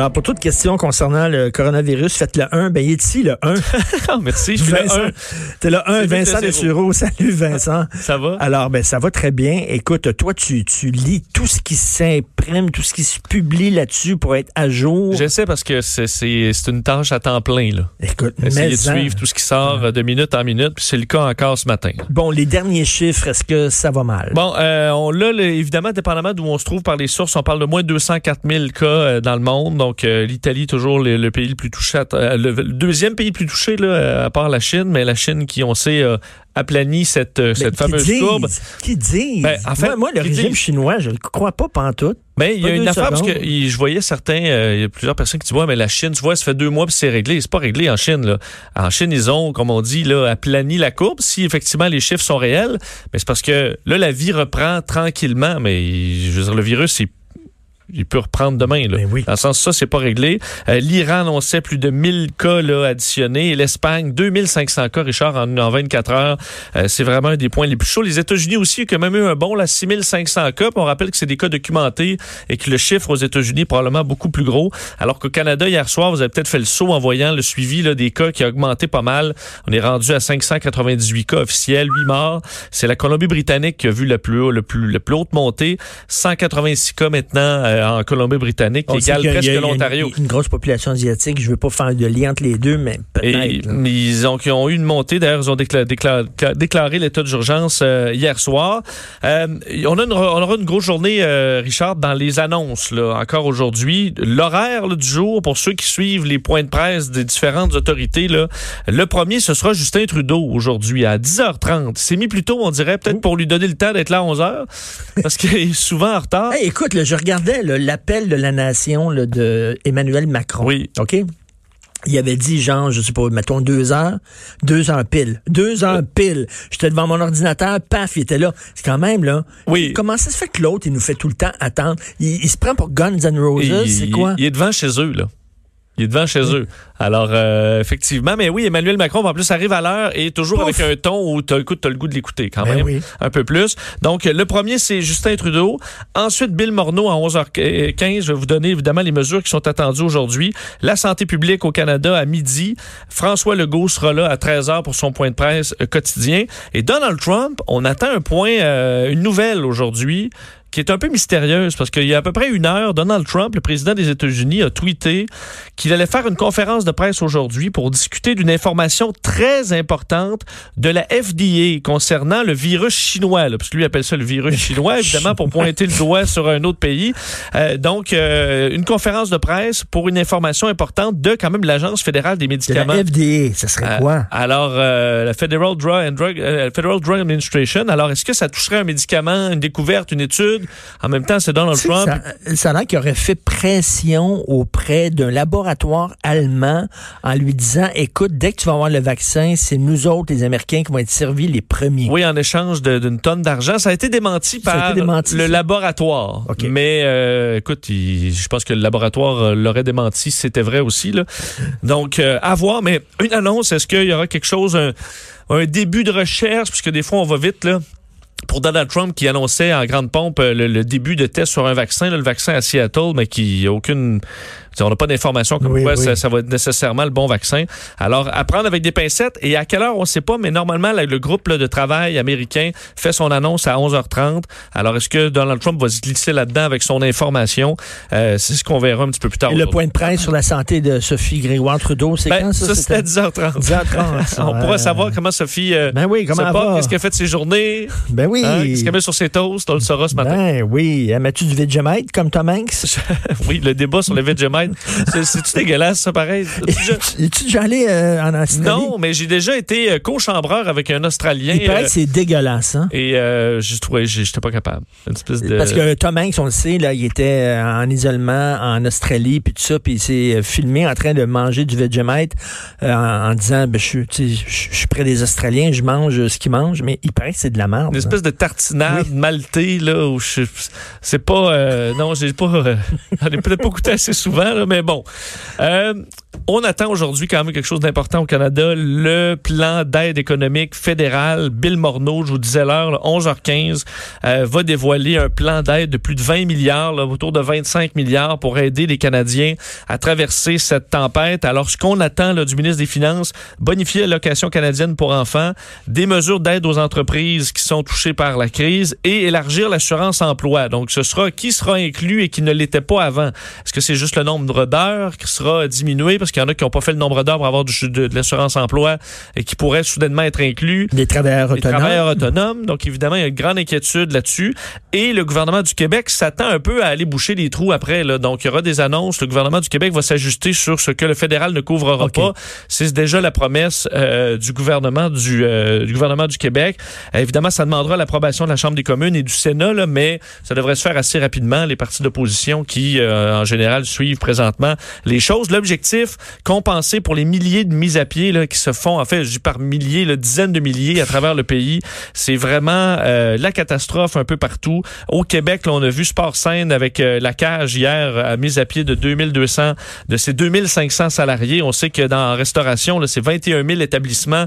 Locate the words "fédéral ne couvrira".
331.14-332.08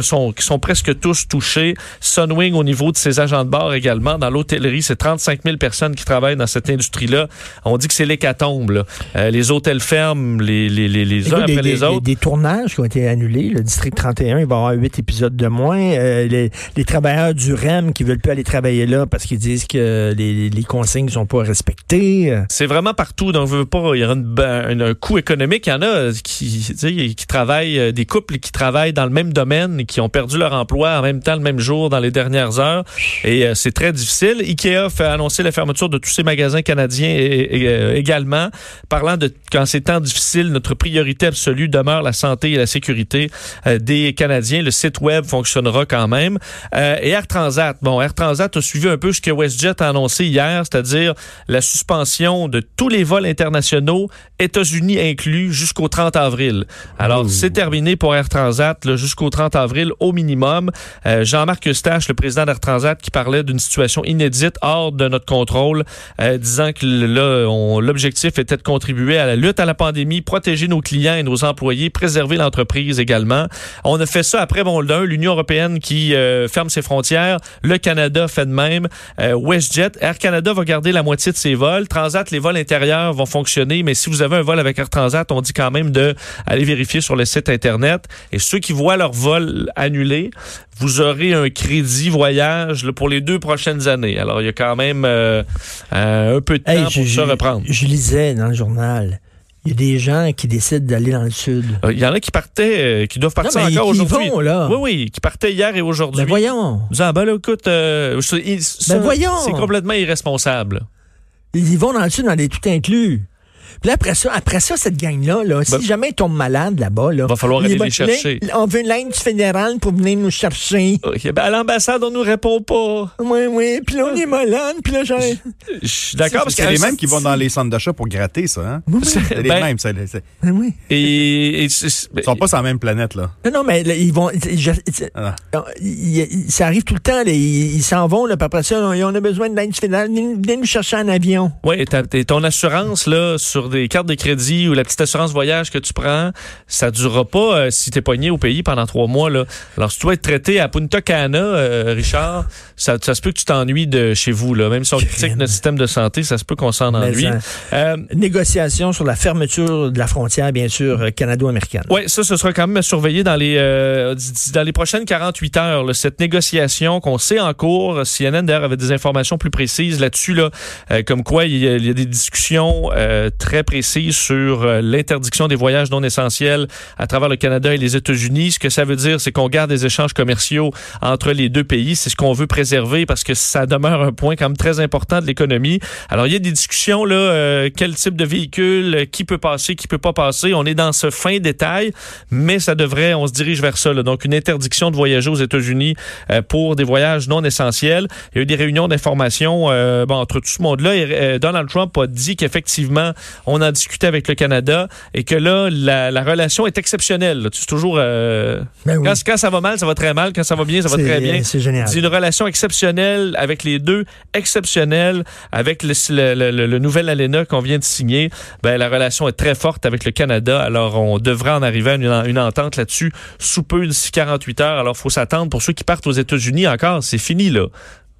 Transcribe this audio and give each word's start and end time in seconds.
sont, 0.00 0.32
qui 0.32 0.44
sont 0.44 0.58
presque 0.58 0.98
tous 1.00 1.28
touchés. 1.28 1.74
Sunwing 2.00 2.54
au 2.54 2.64
niveau 2.64 2.92
de 2.92 2.96
ses 2.96 3.20
agents 3.20 3.44
de 3.44 3.50
bord 3.50 3.74
également. 3.74 4.18
Dans 4.18 4.30
l'hôtellerie, 4.30 4.82
c'est 4.82 4.96
35 4.96 5.40
000 5.44 5.56
personnes 5.56 5.94
qui 5.94 6.04
travaillent 6.04 6.36
dans 6.36 6.46
cette 6.46 6.70
industrie-là. 6.70 7.28
On 7.64 7.76
dit 7.76 7.88
que 7.88 7.94
c'est 7.94 8.06
l'hécatombe. 8.06 8.84
Euh, 9.16 9.30
les 9.30 9.50
hôtels 9.50 9.80
ferment, 9.80 10.40
les, 10.40 10.68
les, 10.86 11.04
les 11.04 11.34
uns 11.34 11.40
après 11.40 11.62
les 11.62 11.82
autres. 11.82 12.02
Des, 12.02 12.14
tournages 12.14 12.74
qui 12.74 12.80
ont 12.80 12.84
été 12.84 13.08
annulés. 13.08 13.48
Le 13.48 13.62
District 13.62 13.94
31, 13.94 14.26
il 14.26 14.34
va 14.34 14.40
y 14.40 14.42
avoir 14.42 14.72
huit 14.72 14.98
épisodes 14.98 15.34
de 15.34 15.46
moins. 15.48 15.80
Euh, 15.80 16.28
les, 16.28 16.50
les, 16.76 16.84
travailleurs 16.84 17.34
du 17.34 17.54
REM 17.54 17.92
qui 17.92 18.04
veulent 18.04 18.18
plus 18.18 18.30
aller 18.30 18.44
travailler 18.44 18.86
là 18.86 19.06
parce 19.06 19.24
qu'ils 19.24 19.38
disent 19.38 19.66
que 19.66 20.14
les, 20.16 20.50
les 20.50 20.62
consignes 20.62 21.08
sont 21.08 21.26
pas 21.26 21.42
respectées. 21.42 22.38
C'est 22.48 22.66
vraiment 22.66 22.94
partout. 22.94 23.32
Donc, 23.32 23.48
veut 23.48 23.64
pas, 23.64 23.94
il 23.94 24.00
y 24.00 24.04
une, 24.04 24.82
un 24.82 24.94
coût 24.94 25.18
économique. 25.18 25.66
Il 25.66 25.70
y 25.70 25.72
en 25.72 25.82
a 25.82 26.12
qui, 26.22 27.14
qui 27.16 27.26
travaillent, 27.26 27.78
euh, 27.78 27.92
des 27.92 28.06
couples 28.06 28.38
qui 28.38 28.52
travaillent 28.52 28.92
dans 28.92 29.04
le 29.04 29.10
même 29.10 29.32
domaine 29.32 29.80
et 29.80 29.84
qui 29.84 30.00
ont 30.00 30.08
perdu 30.08 30.38
leur 30.38 30.52
emploi 30.52 30.98
en 30.98 31.02
même 31.02 31.22
temps, 31.22 31.34
le 31.34 31.42
même 31.42 31.58
jour, 31.58 31.88
dans 31.90 32.00
les 32.00 32.10
dernières 32.10 32.60
heures. 32.60 32.84
Et 33.24 33.46
c'est 33.54 33.72
très 33.72 33.92
difficile. 33.92 34.40
Ikea 34.40 34.90
fait 34.90 35.04
annoncer 35.04 35.42
la 35.42 35.52
fermeture 35.52 35.88
de 35.88 35.98
tous 35.98 36.10
ses 36.10 36.22
magasins 36.22 36.62
canadiens 36.62 37.08
et, 37.08 37.96
également, 37.96 38.48
parlant 38.88 39.16
de 39.16 39.32
quand 39.50 39.66
c'est 39.66 39.82
temps 39.82 40.00
difficile, 40.00 40.48
notre 40.48 40.67
priorité 40.74 41.26
absolue 41.26 41.68
demeure 41.68 42.02
la 42.02 42.12
santé 42.12 42.52
et 42.52 42.56
la 42.56 42.66
sécurité 42.66 43.30
euh, 43.66 43.78
des 43.78 44.14
Canadiens. 44.14 44.62
Le 44.62 44.70
site 44.70 45.00
web 45.00 45.24
fonctionnera 45.24 45.86
quand 45.86 46.08
même. 46.08 46.38
Euh, 46.74 46.96
et 47.00 47.10
Air 47.10 47.26
Transat, 47.26 47.76
bon, 47.82 48.00
Air 48.00 48.14
Transat 48.14 48.56
a 48.56 48.60
suivi 48.60 48.88
un 48.88 48.98
peu 48.98 49.12
ce 49.12 49.20
que 49.20 49.30
WestJet 49.30 49.82
a 49.82 49.88
annoncé 49.88 50.26
hier, 50.26 50.64
c'est-à-dire 50.64 51.14
la 51.48 51.60
suspension 51.60 52.48
de 52.48 52.60
tous 52.76 52.88
les 52.88 53.04
vols 53.04 53.26
internationaux, 53.26 54.08
États-Unis 54.38 55.00
inclus, 55.00 55.52
jusqu'au 55.52 55.88
30 55.88 56.16
avril. 56.16 56.64
Alors, 56.98 57.28
c'est 57.28 57.50
terminé 57.50 57.96
pour 57.96 58.14
Air 58.14 58.28
Transat 58.28 58.96
jusqu'au 58.96 59.30
30 59.30 59.56
avril 59.56 59.92
au 60.00 60.12
minimum. 60.12 60.70
Euh, 61.06 61.24
Jean-Marc 61.24 61.66
Eustache, 61.66 62.08
le 62.08 62.14
président 62.14 62.44
d'Air 62.44 62.60
Transat, 62.60 63.00
qui 63.00 63.10
parlait 63.10 63.42
d'une 63.42 63.58
situation 63.58 64.04
inédite 64.04 64.56
hors 64.62 64.92
de 64.92 65.08
notre 65.08 65.26
contrôle, 65.26 65.84
disant 66.38 66.72
que 66.72 67.80
l'objectif 67.80 68.38
était 68.38 68.56
de 68.56 68.62
contribuer 68.62 69.18
à 69.18 69.26
la 69.26 69.36
lutte 69.36 69.60
à 69.60 69.64
la 69.64 69.74
pandémie, 69.74 70.20
protéger 70.20 70.57
nos 70.66 70.80
clients 70.80 71.14
et 71.14 71.22
nos 71.22 71.44
employés, 71.44 71.90
préserver 71.90 72.36
l'entreprise 72.36 72.98
également. 72.98 73.46
On 73.84 74.00
a 74.00 74.06
fait 74.06 74.24
ça 74.24 74.40
après, 74.40 74.64
bon, 74.64 74.80
l'Union 74.80 75.32
européenne 75.32 75.78
qui 75.78 76.14
euh, 76.14 76.48
ferme 76.48 76.70
ses 76.70 76.82
frontières, 76.82 77.38
le 77.62 77.78
Canada 77.78 78.26
fait 78.26 78.46
de 78.46 78.50
même, 78.50 78.88
euh, 79.20 79.34
WestJet, 79.34 79.92
Air 80.00 80.18
Canada 80.18 80.52
va 80.52 80.64
garder 80.64 80.90
la 80.90 81.02
moitié 81.02 81.30
de 81.30 81.36
ses 81.36 81.54
vols, 81.54 81.86
Transat, 81.86 82.30
les 82.30 82.38
vols 82.38 82.56
intérieurs 82.56 83.12
vont 83.12 83.26
fonctionner, 83.26 83.82
mais 83.82 83.94
si 83.94 84.10
vous 84.10 84.22
avez 84.22 84.36
un 84.36 84.42
vol 84.42 84.58
avec 84.58 84.78
Air 84.78 84.90
Transat, 84.90 85.30
on 85.30 85.40
dit 85.40 85.52
quand 85.52 85.70
même 85.70 85.90
de 85.90 86.14
aller 86.46 86.64
vérifier 86.64 87.00
sur 87.00 87.14
le 87.14 87.24
site 87.24 87.48
Internet. 87.48 88.06
Et 88.32 88.38
ceux 88.38 88.58
qui 88.58 88.72
voient 88.72 88.96
leur 88.96 89.12
vol 89.12 89.70
annulé, 89.76 90.30
vous 90.78 91.00
aurez 91.00 91.34
un 91.34 91.50
crédit 91.50 92.08
voyage 92.08 92.84
là, 92.84 92.92
pour 92.92 93.08
les 93.08 93.20
deux 93.20 93.38
prochaines 93.38 93.88
années. 93.88 94.18
Alors, 94.18 94.40
il 94.40 94.46
y 94.46 94.48
a 94.48 94.52
quand 94.52 94.76
même 94.76 95.04
euh, 95.04 95.42
un 95.90 96.40
peu 96.40 96.58
de 96.58 96.64
temps 96.64 96.84
pour 96.84 97.06
se 97.06 97.20
reprendre. 97.20 97.62
Je 97.68 97.86
lisais 97.86 98.34
dans 98.34 98.48
le 98.48 98.54
journal 98.54 99.20
il 99.64 99.70
y 99.70 99.72
a 99.72 99.76
des 99.76 99.98
gens 99.98 100.30
qui 100.36 100.48
décident 100.48 100.86
d'aller 100.86 101.12
dans 101.12 101.22
le 101.22 101.30
sud. 101.30 101.64
Euh, 101.84 101.92
il 101.92 101.98
y 101.98 102.06
en 102.06 102.12
a 102.12 102.20
qui 102.20 102.30
partaient, 102.30 103.02
euh, 103.02 103.06
qui 103.06 103.18
doivent 103.18 103.34
partir 103.34 103.60
encore 103.60 103.88
aujourd'hui. 103.88 104.30
Oui, 104.32 104.76
oui, 104.78 105.10
qui 105.12 105.20
partaient 105.20 105.52
hier 105.52 105.74
et 105.76 105.82
aujourd'hui. 105.82 106.22
Ben 106.22 106.28
voyons. 106.28 106.80
Disant, 106.90 107.12
ben 107.12 107.24
là, 107.24 107.34
écoute, 107.34 107.66
euh, 107.66 108.20
ben 108.88 108.98
voyons. 109.00 109.38
C'est 109.44 109.52
complètement 109.52 109.94
irresponsable. 109.94 110.82
Ils 111.54 111.72
y 111.72 111.76
vont 111.76 111.92
dans 111.92 112.04
le 112.04 112.10
sud 112.10 112.26
dans 112.26 112.36
des 112.36 112.48
tout 112.48 112.66
inclus. 112.66 113.26
Puis 113.80 113.88
là, 113.88 113.94
après 113.94 114.14
ça, 114.14 114.30
après 114.32 114.60
ça, 114.60 114.76
cette 114.76 114.96
gang-là, 114.96 115.42
là, 115.44 115.64
si 115.64 115.72
ben, 115.72 115.80
jamais 115.80 116.08
ils 116.10 116.14
tombent 116.14 116.36
malades 116.36 116.78
là-bas, 116.78 117.12
là, 117.12 117.26
va 117.26 117.36
falloir 117.36 117.62
aller 117.62 117.76
les 117.76 117.90
chercher. 117.90 118.40
on 118.54 118.66
veut 118.66 118.82
l'aide 118.82 119.08
du 119.08 119.18
fédéral 119.18 119.78
pour 119.80 119.92
venir 119.92 120.18
nous 120.18 120.30
chercher. 120.30 120.98
ben 121.02 121.42
à 121.42 121.50
l'ambassade, 121.50 122.02
on 122.02 122.10
nous 122.10 122.22
répond 122.22 122.60
pas. 122.60 123.14
Oui, 123.20 123.40
oui. 123.50 123.80
Puis 123.86 123.96
là, 123.96 124.10
on 124.12 124.16
est 124.16 124.26
malade. 124.26 124.76
Puis 124.82 124.92
là, 124.92 125.04
j'ai... 125.04 125.38
Je 125.82 125.86
suis 125.86 126.16
d'accord. 126.16 126.44
Parce 126.44 126.54
qu'il 126.54 126.64
y 126.64 126.68
a 126.68 126.70
les 126.70 126.78
mêmes 126.78 126.96
qui 126.96 127.06
vont 127.06 127.20
dans 127.20 127.34
les 127.34 127.48
centres 127.48 127.70
d'achat 127.70 127.92
pour 127.92 128.08
gratter 128.08 128.46
ça. 128.46 128.60
Hein? 128.60 128.82
Oui, 128.88 129.00
C'est 129.02 129.42
les 129.42 129.48
ben, 129.48 129.62
mêmes. 129.62 129.78
C'est, 129.78 129.92
ben 130.42 130.52
oui. 130.52 130.74
Et, 130.90 131.64
ils 131.64 131.70
sont 131.70 132.36
pas 132.36 132.46
sur 132.46 132.56
la 132.56 132.62
même 132.62 132.78
planète, 132.78 133.14
là. 133.14 133.30
Non, 133.44 133.50
non, 133.52 133.64
mais 133.64 133.82
ils 133.82 134.12
vont... 134.12 134.30
Ah. 135.14 135.34
ça 136.48 136.66
arrive 136.66 136.84
tout 136.84 136.94
le 136.94 137.00
temps. 137.00 137.22
ils 137.26 137.82
s'en 137.82 138.06
vont. 138.06 138.26
Là, 138.26 138.36
puis 138.36 138.44
après 138.44 138.62
ça, 138.62 138.80
on 138.80 139.14
a 139.14 139.20
besoin 139.20 139.48
de 139.48 139.56
l'aide 139.56 139.70
du 139.70 139.78
fédéral. 139.80 140.10
Viens 140.10 140.56
nous 140.56 140.64
chercher 140.64 140.96
en 140.96 141.08
avion. 141.08 141.52
Oui, 141.64 141.84
et 142.12 142.24
ton 142.24 142.42
assurance, 142.44 143.06
là, 143.06 143.36
sur 143.38 143.57
des 143.66 143.88
cartes 143.88 144.06
de 144.06 144.14
crédit 144.14 144.68
ou 144.68 144.74
la 144.74 144.84
petite 144.84 145.00
assurance 145.00 145.32
voyage 145.32 145.70
que 145.70 145.78
tu 145.78 145.92
prends, 145.92 146.30
ça 146.68 146.92
durera 146.92 147.24
pas 147.24 147.58
euh, 147.58 147.70
si 147.70 147.90
tu 147.90 147.98
es 147.98 148.02
pogné 148.02 148.30
au 148.30 148.38
pays 148.38 148.62
pendant 148.62 148.86
trois 148.86 149.08
mois. 149.08 149.30
Là. 149.30 149.44
Alors, 149.76 149.90
si 149.90 149.98
tu 149.98 150.06
dois 150.06 150.14
être 150.14 150.22
traité 150.22 150.60
à 150.60 150.68
Punta 150.68 151.02
Cana, 151.02 151.38
euh, 151.38 151.94
Richard, 151.96 152.46
ça, 152.78 152.96
ça, 153.00 153.14
se 153.14 153.20
peut 153.20 153.32
que 153.32 153.38
tu 153.38 153.44
t'ennuies 153.44 153.86
de 153.86 154.14
chez 154.14 154.32
vous. 154.32 154.54
Là. 154.54 154.68
Même 154.68 154.84
si 154.84 154.94
on 154.94 154.98
critique 154.98 155.36
notre 155.36 155.52
système 155.52 155.76
de 155.76 155.86
santé, 155.86 156.22
ça 156.22 156.38
se 156.38 156.44
peut 156.44 156.56
qu'on 156.56 156.72
s'en 156.72 156.94
ennuie. 156.94 157.26
Euh, 157.72 157.96
Négociation 158.14 158.92
sur 158.92 159.04
la 159.04 159.16
fermeture 159.16 159.92
de 159.92 159.98
la 159.98 160.06
frontière, 160.06 160.52
bien 160.52 160.68
sûr, 160.68 161.14
canado-américaine. 161.14 161.82
Oui, 161.90 162.02
ça, 162.06 162.22
ce 162.24 162.36
sera 162.36 162.52
quand 162.52 162.66
même 162.66 162.76
à 162.78 162.82
surveiller 162.82 163.24
dans 163.24 163.36
les, 163.36 163.56
dans 164.52 164.62
les 164.62 164.72
prochaines 164.72 165.04
48 165.04 165.56
heures. 165.56 165.96
cette 165.96 166.20
négociation 166.20 167.00
qu'on 167.00 167.18
sait 167.18 167.40
en 167.40 167.52
cours, 167.54 168.02
CNN 168.04 168.42
d'ailleurs 168.42 168.64
avait 168.64 168.76
des 168.76 168.92
informations 168.92 169.38
plus 169.38 169.50
précises 169.50 170.00
là-dessus, 170.00 170.34
là, 170.34 170.50
comme 171.06 171.22
quoi 171.22 171.44
il 171.44 171.58
y, 171.58 171.68
a, 171.68 171.76
il 171.76 171.86
y 171.86 171.90
a 171.90 171.94
des 171.94 172.06
discussions 172.06 172.90
très 173.38 173.62
précises 173.62 174.16
sur 174.16 174.62
euh, 174.62 174.80
l'interdiction 174.80 175.48
des 175.48 175.54
voyages 175.54 175.90
non 175.90 176.02
essentiels 176.02 176.68
à 176.96 177.06
travers 177.06 177.28
le 177.28 177.36
Canada 177.36 177.74
et 177.74 177.78
les 177.78 177.96
États-Unis. 177.96 178.52
Ce 178.52 178.58
que 178.58 178.70
ça 178.70 178.84
veut 178.84 178.96
dire, 178.96 179.20
c'est 179.20 179.32
qu'on 179.32 179.48
garde 179.48 179.70
des 179.70 179.86
échanges 179.86 180.12
commerciaux 180.12 180.70
entre 181.00 181.32
les 181.32 181.48
deux 181.48 181.64
pays. 181.64 181.96
C'est 181.96 182.10
ce 182.10 182.16
qu'on 182.16 182.32
veut 182.32 182.46
préserver 182.46 182.67
préserver 182.68 183.06
parce 183.06 183.24
que 183.24 183.32
ça 183.32 183.64
demeure 183.64 184.02
un 184.02 184.12
point 184.12 184.36
quand 184.36 184.48
même 184.48 184.56
très 184.56 184.78
important 184.78 185.20
de 185.22 185.26
l'économie. 185.26 185.80
Alors, 186.10 186.26
il 186.26 186.34
y 186.34 186.36
a 186.36 186.38
des 186.38 186.52
discussions, 186.52 187.06
là, 187.06 187.14
euh, 187.14 187.70
quel 187.74 187.94
type 187.94 188.14
de 188.14 188.26
véhicule, 188.26 189.06
qui 189.10 189.24
peut 189.24 189.38
passer, 189.38 189.74
qui 189.74 189.88
peut 189.88 189.98
pas 189.98 190.12
passer. 190.12 190.52
On 190.52 190.66
est 190.66 190.74
dans 190.74 190.92
ce 190.92 191.08
fin 191.08 191.38
détail, 191.38 191.92
mais 192.30 192.58
ça 192.58 192.74
devrait, 192.74 193.14
on 193.14 193.26
se 193.26 193.32
dirige 193.32 193.62
vers 193.62 193.78
ça. 193.78 193.94
Là. 193.94 194.02
Donc, 194.02 194.26
une 194.26 194.34
interdiction 194.34 194.90
de 194.90 194.96
voyager 194.96 195.30
aux 195.30 195.36
États-Unis 195.36 195.94
euh, 196.30 196.42
pour 196.42 196.76
des 196.76 196.84
voyages 196.84 197.26
non 197.26 197.42
essentiels. 197.42 198.06
Il 198.34 198.36
y 198.36 198.38
a 198.40 198.42
eu 198.42 198.46
des 198.46 198.54
réunions 198.54 198.86
d'information 198.86 199.68
euh, 199.70 200.04
bon, 200.04 200.16
entre 200.16 200.40
tout 200.40 200.48
ce 200.48 200.60
monde-là. 200.60 200.94
Et, 200.94 201.38
Donald 201.38 201.70
Trump 201.70 201.96
a 201.96 202.06
dit 202.06 202.36
qu'effectivement, 202.36 203.12
on 203.46 203.62
en 203.62 203.72
discutait 203.72 204.08
avec 204.08 204.28
le 204.28 204.34
Canada 204.34 204.88
et 205.14 205.24
que 205.24 205.34
là, 205.34 205.70
la, 205.70 206.10
la 206.10 206.22
relation 206.22 206.66
est 206.66 206.76
exceptionnelle. 206.76 207.48
C'est 207.52 207.66
toujours... 207.66 207.96
Ben 207.96 208.66
oui. 208.86 209.04
quand, 209.04 209.14
quand, 209.24 209.36
ça 209.38 209.48
va 209.48 209.60
mal, 209.60 209.78
ça 209.78 209.86
va 209.86 209.94
très 209.94 210.12
mal. 210.12 210.32
Quand 210.34 210.42
ça 210.42 210.54
va 210.54 210.64
bien, 210.64 210.82
ça 210.82 210.88
va 210.88 211.02
très 211.02 211.20
bien. 211.20 211.42
C'est 211.42 211.60
génial. 211.60 211.88
C'est 211.88 212.00
une 212.00 212.06
relation 212.06 212.46
exceptionnelle 212.46 212.57
avec 213.36 213.64
les 213.64 213.78
deux, 213.78 214.04
exceptionnelle 214.34 215.24
avec 215.52 215.82
le, 215.82 216.78
nouvel 216.78 217.08
ALENA 217.08 217.44
qu'on 217.44 217.60
vient 217.60 217.78
de 217.78 217.84
signer. 217.84 218.30
Ben, 218.62 218.76
la 218.76 218.88
relation 218.88 219.28
est 219.28 219.32
très 219.32 219.54
forte 219.54 219.86
avec 219.86 220.04
le 220.04 220.10
Canada. 220.10 220.60
Alors, 220.60 221.00
on 221.00 221.18
devrait 221.18 221.52
en 221.52 221.62
arriver 221.62 221.90
à 221.90 221.94
une, 221.94 222.22
une 222.26 222.38
entente 222.38 222.76
là-dessus 222.76 223.12
sous 223.38 223.62
peu, 223.62 223.86
d'ici 223.86 224.10
48 224.10 224.60
heures. 224.60 224.78
Alors, 224.78 224.96
faut 224.96 225.10
s'attendre 225.10 225.50
pour 225.50 225.62
ceux 225.62 225.72
qui 225.72 225.84
partent 225.84 226.06
aux 226.06 226.12
États-Unis 226.12 226.66
encore. 226.66 227.02
C'est 227.02 227.18
fini, 227.18 227.50
là 227.50 227.66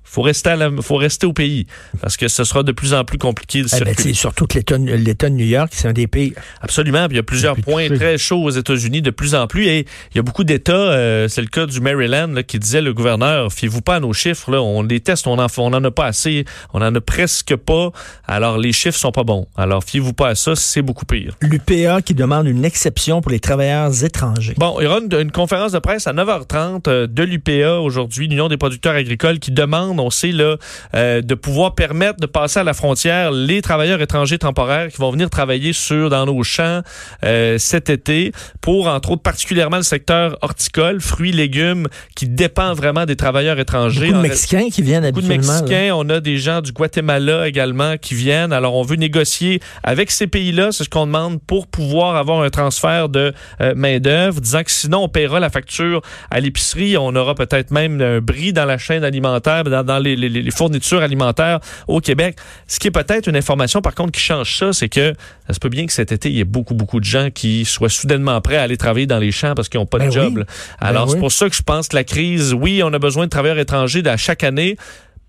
faut 0.08 0.22
rester, 0.22 0.50
à 0.50 0.70
faut 0.80 0.96
rester 0.96 1.26
au 1.26 1.32
pays 1.32 1.66
parce 2.00 2.16
que 2.16 2.28
ce 2.28 2.44
sera 2.44 2.62
de 2.62 2.72
plus 2.72 2.94
en 2.94 3.04
plus 3.04 3.18
compliqué 3.18 3.62
de 3.62 3.68
eh 3.72 3.80
ben, 3.80 3.86
circuler. 3.86 4.14
surtout 4.14 4.46
que 4.46 4.58
l'État 4.74 5.28
de 5.28 5.34
New 5.34 5.46
York, 5.46 5.70
c'est 5.72 5.88
un 5.88 5.92
des 5.92 6.06
pays. 6.06 6.34
Absolument. 6.62 7.06
Puis 7.06 7.14
il 7.14 7.16
y 7.16 7.20
a 7.20 7.24
plusieurs 7.24 7.56
points 7.56 7.88
très 7.88 8.18
chauds 8.18 8.42
aux 8.42 8.50
États-Unis 8.50 9.02
de 9.02 9.10
plus 9.10 9.34
en 9.34 9.46
plus. 9.46 9.66
Et 9.66 9.80
il 10.12 10.16
y 10.16 10.18
a 10.18 10.22
beaucoup 10.22 10.44
d'États, 10.44 10.72
euh, 10.72 11.28
c'est 11.28 11.42
le 11.42 11.48
cas 11.48 11.66
du 11.66 11.80
Maryland, 11.80 12.28
là, 12.28 12.42
qui 12.42 12.58
disait 12.58 12.80
le 12.80 12.94
gouverneur, 12.94 13.52
fiez-vous 13.52 13.82
pas 13.82 13.96
à 13.96 14.00
nos 14.00 14.12
chiffres. 14.12 14.50
Là, 14.50 14.62
on 14.62 14.82
les 14.82 15.00
teste, 15.00 15.26
on 15.26 15.38
en, 15.38 15.46
on 15.58 15.72
en 15.72 15.84
a 15.84 15.90
pas 15.90 16.06
assez, 16.06 16.44
on 16.72 16.80
en 16.80 16.94
a 16.94 17.00
presque 17.00 17.54
pas. 17.56 17.90
Alors 18.26 18.58
les 18.58 18.72
chiffres 18.72 18.98
sont 18.98 19.12
pas 19.12 19.24
bons. 19.24 19.46
Alors 19.56 19.84
fiez-vous 19.84 20.14
pas 20.14 20.28
à 20.28 20.34
ça, 20.34 20.56
c'est 20.56 20.82
beaucoup 20.82 21.04
pire. 21.04 21.34
L'UPA 21.40 22.02
qui 22.02 22.14
demande 22.14 22.46
une 22.46 22.64
exception 22.64 23.20
pour 23.20 23.30
les 23.30 23.40
travailleurs 23.40 24.04
étrangers. 24.04 24.54
Bon, 24.56 24.76
il 24.80 24.84
y 24.84 24.86
aura 24.86 25.00
une, 25.00 25.12
une 25.20 25.32
conférence 25.32 25.72
de 25.72 25.78
presse 25.78 26.06
à 26.06 26.12
9h30 26.12 26.82
euh, 26.88 27.06
de 27.06 27.22
l'UPA 27.22 27.80
aujourd'hui, 27.80 28.28
l'Union 28.28 28.48
des 28.48 28.56
producteurs 28.56 28.94
agricoles, 28.94 29.38
qui 29.38 29.50
demande 29.50 29.97
on 29.98 30.10
sait, 30.10 30.32
là, 30.32 30.56
euh, 30.94 31.22
de 31.22 31.34
pouvoir 31.34 31.74
permettre 31.74 32.20
de 32.20 32.26
passer 32.26 32.60
à 32.60 32.64
la 32.64 32.74
frontière 32.74 33.30
les 33.30 33.62
travailleurs 33.62 34.00
étrangers 34.00 34.38
temporaires 34.38 34.88
qui 34.88 34.98
vont 34.98 35.10
venir 35.10 35.30
travailler 35.30 35.72
sur 35.72 36.10
dans 36.10 36.26
nos 36.26 36.42
champs 36.42 36.82
euh, 37.24 37.58
cet 37.58 37.90
été 37.90 38.32
pour, 38.60 38.88
entre 38.88 39.12
autres, 39.12 39.22
particulièrement 39.22 39.78
le 39.78 39.82
secteur 39.82 40.38
horticole, 40.42 41.00
fruits, 41.00 41.32
légumes, 41.32 41.86
qui 42.14 42.28
dépend 42.28 42.74
vraiment 42.74 43.06
des 43.06 43.16
travailleurs 43.16 43.58
étrangers. 43.58 44.06
Beaucoup 44.06 44.18
de 44.18 44.28
Mexicains 44.28 44.68
qui 44.70 44.82
viennent 44.82 45.08
Beaucoup 45.10 45.22
de 45.22 45.28
Mexicains. 45.28 45.92
On 45.94 46.08
a 46.08 46.20
des 46.20 46.38
gens 46.38 46.60
du 46.60 46.72
Guatemala 46.72 47.48
également 47.48 47.96
qui 47.96 48.14
viennent. 48.14 48.52
Alors, 48.52 48.74
on 48.74 48.82
veut 48.82 48.96
négocier 48.96 49.60
avec 49.82 50.10
ces 50.10 50.26
pays-là. 50.26 50.72
C'est 50.72 50.84
ce 50.84 50.88
qu'on 50.88 51.06
demande 51.06 51.40
pour 51.42 51.66
pouvoir 51.66 52.16
avoir 52.16 52.42
un 52.42 52.50
transfert 52.50 53.08
de 53.08 53.32
euh, 53.60 53.74
main-d'œuvre, 53.74 54.40
disant 54.40 54.62
que 54.62 54.70
sinon, 54.70 55.04
on 55.04 55.08
paiera 55.08 55.40
la 55.40 55.50
facture 55.50 56.02
à 56.30 56.40
l'épicerie. 56.40 56.96
On 56.96 57.14
aura 57.14 57.34
peut-être 57.34 57.70
même 57.70 58.00
un 58.00 58.20
bris 58.20 58.52
dans 58.52 58.64
la 58.64 58.78
chaîne 58.78 59.04
alimentaire, 59.04 59.64
dans, 59.64 59.87
dans 59.88 59.98
les, 59.98 60.14
les, 60.14 60.28
les, 60.28 60.50
fournitures 60.50 61.02
alimentaires 61.02 61.58
au 61.88 62.00
Québec. 62.00 62.36
Ce 62.68 62.78
qui 62.78 62.86
est 62.86 62.92
peut-être 62.92 63.26
une 63.26 63.36
information, 63.36 63.80
par 63.80 63.94
contre, 63.94 64.12
qui 64.12 64.20
change 64.20 64.56
ça, 64.56 64.72
c'est 64.72 64.88
que 64.88 65.14
ça 65.48 65.54
se 65.54 65.58
peut 65.58 65.68
bien 65.68 65.86
que 65.86 65.92
cet 65.92 66.12
été, 66.12 66.28
il 66.30 66.36
y 66.36 66.40
ait 66.40 66.44
beaucoup, 66.44 66.74
beaucoup 66.74 67.00
de 67.00 67.04
gens 67.04 67.30
qui 67.34 67.64
soient 67.64 67.88
soudainement 67.88 68.40
prêts 68.40 68.56
à 68.56 68.62
aller 68.62 68.76
travailler 68.76 69.06
dans 69.06 69.18
les 69.18 69.32
champs 69.32 69.54
parce 69.54 69.68
qu'ils 69.68 69.80
n'ont 69.80 69.86
pas 69.86 69.98
de 69.98 70.04
ben 70.04 70.12
job. 70.12 70.32
Oui. 70.36 70.44
Alors, 70.78 71.06
ben 71.06 71.10
c'est 71.10 71.14
oui. 71.16 71.20
pour 71.20 71.32
ça 71.32 71.48
que 71.48 71.56
je 71.56 71.62
pense 71.62 71.88
que 71.88 71.96
la 71.96 72.04
crise, 72.04 72.52
oui, 72.52 72.82
on 72.84 72.92
a 72.92 72.98
besoin 72.98 73.24
de 73.24 73.30
travailleurs 73.30 73.58
étrangers 73.58 74.06
à 74.06 74.16
chaque 74.16 74.44
année, 74.44 74.76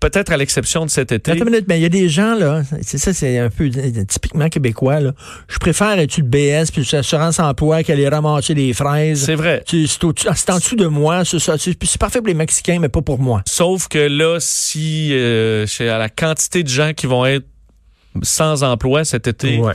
peut-être 0.00 0.32
à 0.32 0.36
l'exception 0.36 0.84
de 0.84 0.90
cet 0.90 1.12
été. 1.12 1.30
Attends 1.30 1.44
une 1.44 1.50
minute, 1.50 1.66
mais 1.68 1.78
il 1.78 1.82
y 1.82 1.86
a 1.86 1.90
des 1.90 2.08
gens, 2.08 2.34
là, 2.34 2.62
c'est 2.82 2.98
ça, 2.98 3.12
c'est 3.12 3.38
un 3.38 3.50
peu 3.50 3.70
typiquement 4.08 4.48
québécois, 4.48 5.00
là. 5.00 5.12
Je 5.48 5.58
préfère 5.58 5.98
être 5.98 6.16
le 6.16 6.24
BS 6.24 6.70
puis 6.72 6.88
l'assurance 6.92 7.38
emploi 7.38 7.82
qu'aller 7.82 8.08
ramasser 8.08 8.54
les 8.54 8.72
fraises. 8.72 9.24
C'est 9.24 9.34
vrai. 9.34 9.62
C'est 9.66 10.50
en 10.50 10.58
dessous 10.58 10.76
de 10.76 10.86
moi, 10.86 11.24
c'est 11.24 11.38
ça. 11.38 11.56
C'est 11.58 11.98
parfait 11.98 12.18
pour 12.18 12.28
les 12.28 12.34
Mexicains, 12.34 12.78
mais 12.80 12.88
pas 12.88 13.02
pour 13.02 13.18
moi. 13.18 13.42
Sauf 13.46 13.88
que 13.88 13.98
là, 13.98 14.38
si 14.40 15.10
euh, 15.12 15.66
à 15.80 15.98
la 15.98 16.08
quantité 16.08 16.62
de 16.62 16.68
gens 16.68 16.92
qui 16.94 17.06
vont 17.06 17.26
être 17.26 17.46
sans 18.22 18.64
emploi 18.64 19.04
cet 19.04 19.28
été, 19.28 19.58
ouais. 19.58 19.74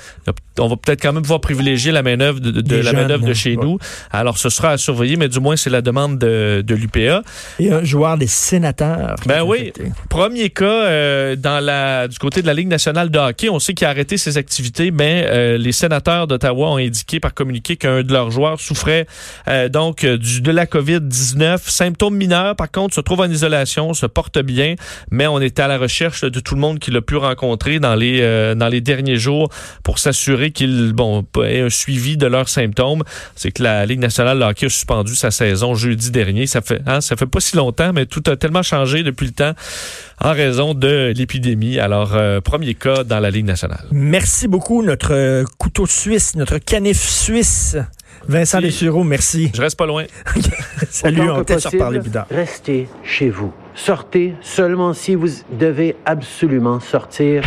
On 0.59 0.67
va 0.67 0.75
peut-être 0.75 1.01
quand 1.01 1.13
même 1.13 1.21
pouvoir 1.21 1.41
privilégier 1.41 1.91
la 1.91 2.03
main-d'œuvre 2.03 2.39
de, 2.39 2.51
de 2.51 2.75
la 2.77 2.93
main-d'œuvre 2.93 3.25
de 3.25 3.33
chez 3.33 3.55
ouais. 3.55 3.63
nous. 3.63 3.77
Alors, 4.11 4.37
ce 4.37 4.49
sera 4.49 4.71
à 4.71 4.77
surveiller, 4.77 5.17
mais 5.17 5.27
du 5.27 5.39
moins, 5.39 5.55
c'est 5.55 5.69
la 5.69 5.81
demande 5.81 6.17
de, 6.17 6.63
de 6.65 6.75
l'UPA. 6.75 7.21
Et 7.59 7.71
un 7.71 7.83
joueur 7.83 8.17
des 8.17 8.27
sénateurs. 8.27 9.15
Ben 9.25 9.43
oui. 9.43 9.73
Premier 10.09 10.49
cas 10.49 10.65
euh, 10.65 11.35
dans 11.35 11.63
la 11.63 12.07
du 12.07 12.17
côté 12.19 12.41
de 12.41 12.47
la 12.47 12.53
Ligue 12.53 12.67
nationale 12.67 13.09
de 13.09 13.19
hockey. 13.19 13.49
On 13.49 13.59
sait 13.59 13.73
qu'il 13.73 13.87
a 13.87 13.89
arrêté 13.89 14.17
ses 14.17 14.37
activités, 14.37 14.91
mais 14.91 15.25
euh, 15.27 15.57
les 15.57 15.71
sénateurs 15.71 16.27
d'Ottawa 16.27 16.71
ont 16.71 16.77
indiqué 16.77 17.19
par 17.19 17.33
communiqué 17.33 17.75
qu'un 17.75 18.03
de 18.03 18.11
leurs 18.11 18.31
joueurs 18.31 18.59
souffrait 18.59 19.07
euh, 19.47 19.69
donc 19.69 20.05
du, 20.05 20.41
de 20.41 20.51
la 20.51 20.65
COVID-19. 20.65 21.69
Symptômes 21.69 22.15
mineurs, 22.15 22.55
par 22.55 22.71
contre, 22.71 22.95
se 22.95 23.01
trouve 23.01 23.21
en 23.21 23.29
isolation, 23.29 23.93
se 23.93 24.05
porte 24.05 24.39
bien, 24.39 24.75
mais 25.11 25.27
on 25.27 25.39
était 25.39 25.61
à 25.61 25.67
la 25.67 25.77
recherche 25.77 26.23
de 26.23 26.39
tout 26.39 26.55
le 26.55 26.61
monde 26.61 26.79
qu'il 26.79 26.95
a 26.95 27.01
pu 27.01 27.15
rencontrer 27.15 27.79
dans 27.79 27.95
les 27.95 28.19
euh, 28.21 28.55
dans 28.55 28.67
les 28.67 28.81
derniers 28.81 29.17
jours 29.17 29.49
pour 29.83 29.99
s'assurer 29.99 30.44
qu'ils 30.51 30.93
bon 30.93 31.25
aient 31.43 31.61
un 31.61 31.69
suivi 31.69 32.17
de 32.17 32.27
leurs 32.27 32.49
symptômes. 32.49 33.03
C'est 33.35 33.51
que 33.51 33.63
la 33.63 33.85
Ligue 33.85 33.99
nationale 33.99 34.39
de 34.39 34.43
hockey 34.43 34.65
a 34.65 34.69
suspendu 34.69 35.15
sa 35.15 35.31
saison 35.31 35.75
jeudi 35.75 36.11
dernier. 36.11 36.47
Ça 36.47 36.61
fait 36.61 36.81
hein, 36.85 37.01
ça 37.01 37.15
fait 37.15 37.25
pas 37.25 37.39
si 37.39 37.55
longtemps, 37.55 37.91
mais 37.93 38.05
tout 38.05 38.23
a 38.27 38.35
tellement 38.35 38.63
changé 38.63 39.03
depuis 39.03 39.27
le 39.27 39.33
temps 39.33 39.53
en 40.21 40.31
raison 40.31 40.73
de 40.73 41.13
l'épidémie. 41.15 41.79
Alors 41.79 42.15
euh, 42.15 42.41
premier 42.41 42.73
cas 42.75 43.03
dans 43.03 43.19
la 43.19 43.31
Ligue 43.31 43.45
nationale. 43.45 43.85
Merci 43.91 44.47
beaucoup 44.47 44.83
notre 44.83 45.43
couteau 45.57 45.85
suisse, 45.85 46.35
notre 46.35 46.57
canif 46.57 47.01
suisse. 47.01 47.77
Vincent 48.27 48.59
Dessureau, 48.59 49.03
merci. 49.03 49.51
Je 49.53 49.61
reste 49.61 49.77
pas 49.77 49.85
loin. 49.85 50.05
Salut, 50.89 51.29
on 51.29 51.43
peut-être 51.43 51.59
se 51.59 51.67
reparler 51.67 51.99
plus 51.99 52.11
tard. 52.11 52.25
Restez 52.31 52.87
chez 53.03 53.29
vous. 53.29 53.53
Sortez 53.75 54.33
seulement 54.41 54.93
si 54.93 55.15
vous 55.15 55.27
devez 55.51 55.95
absolument 56.05 56.79
sortir. 56.79 57.43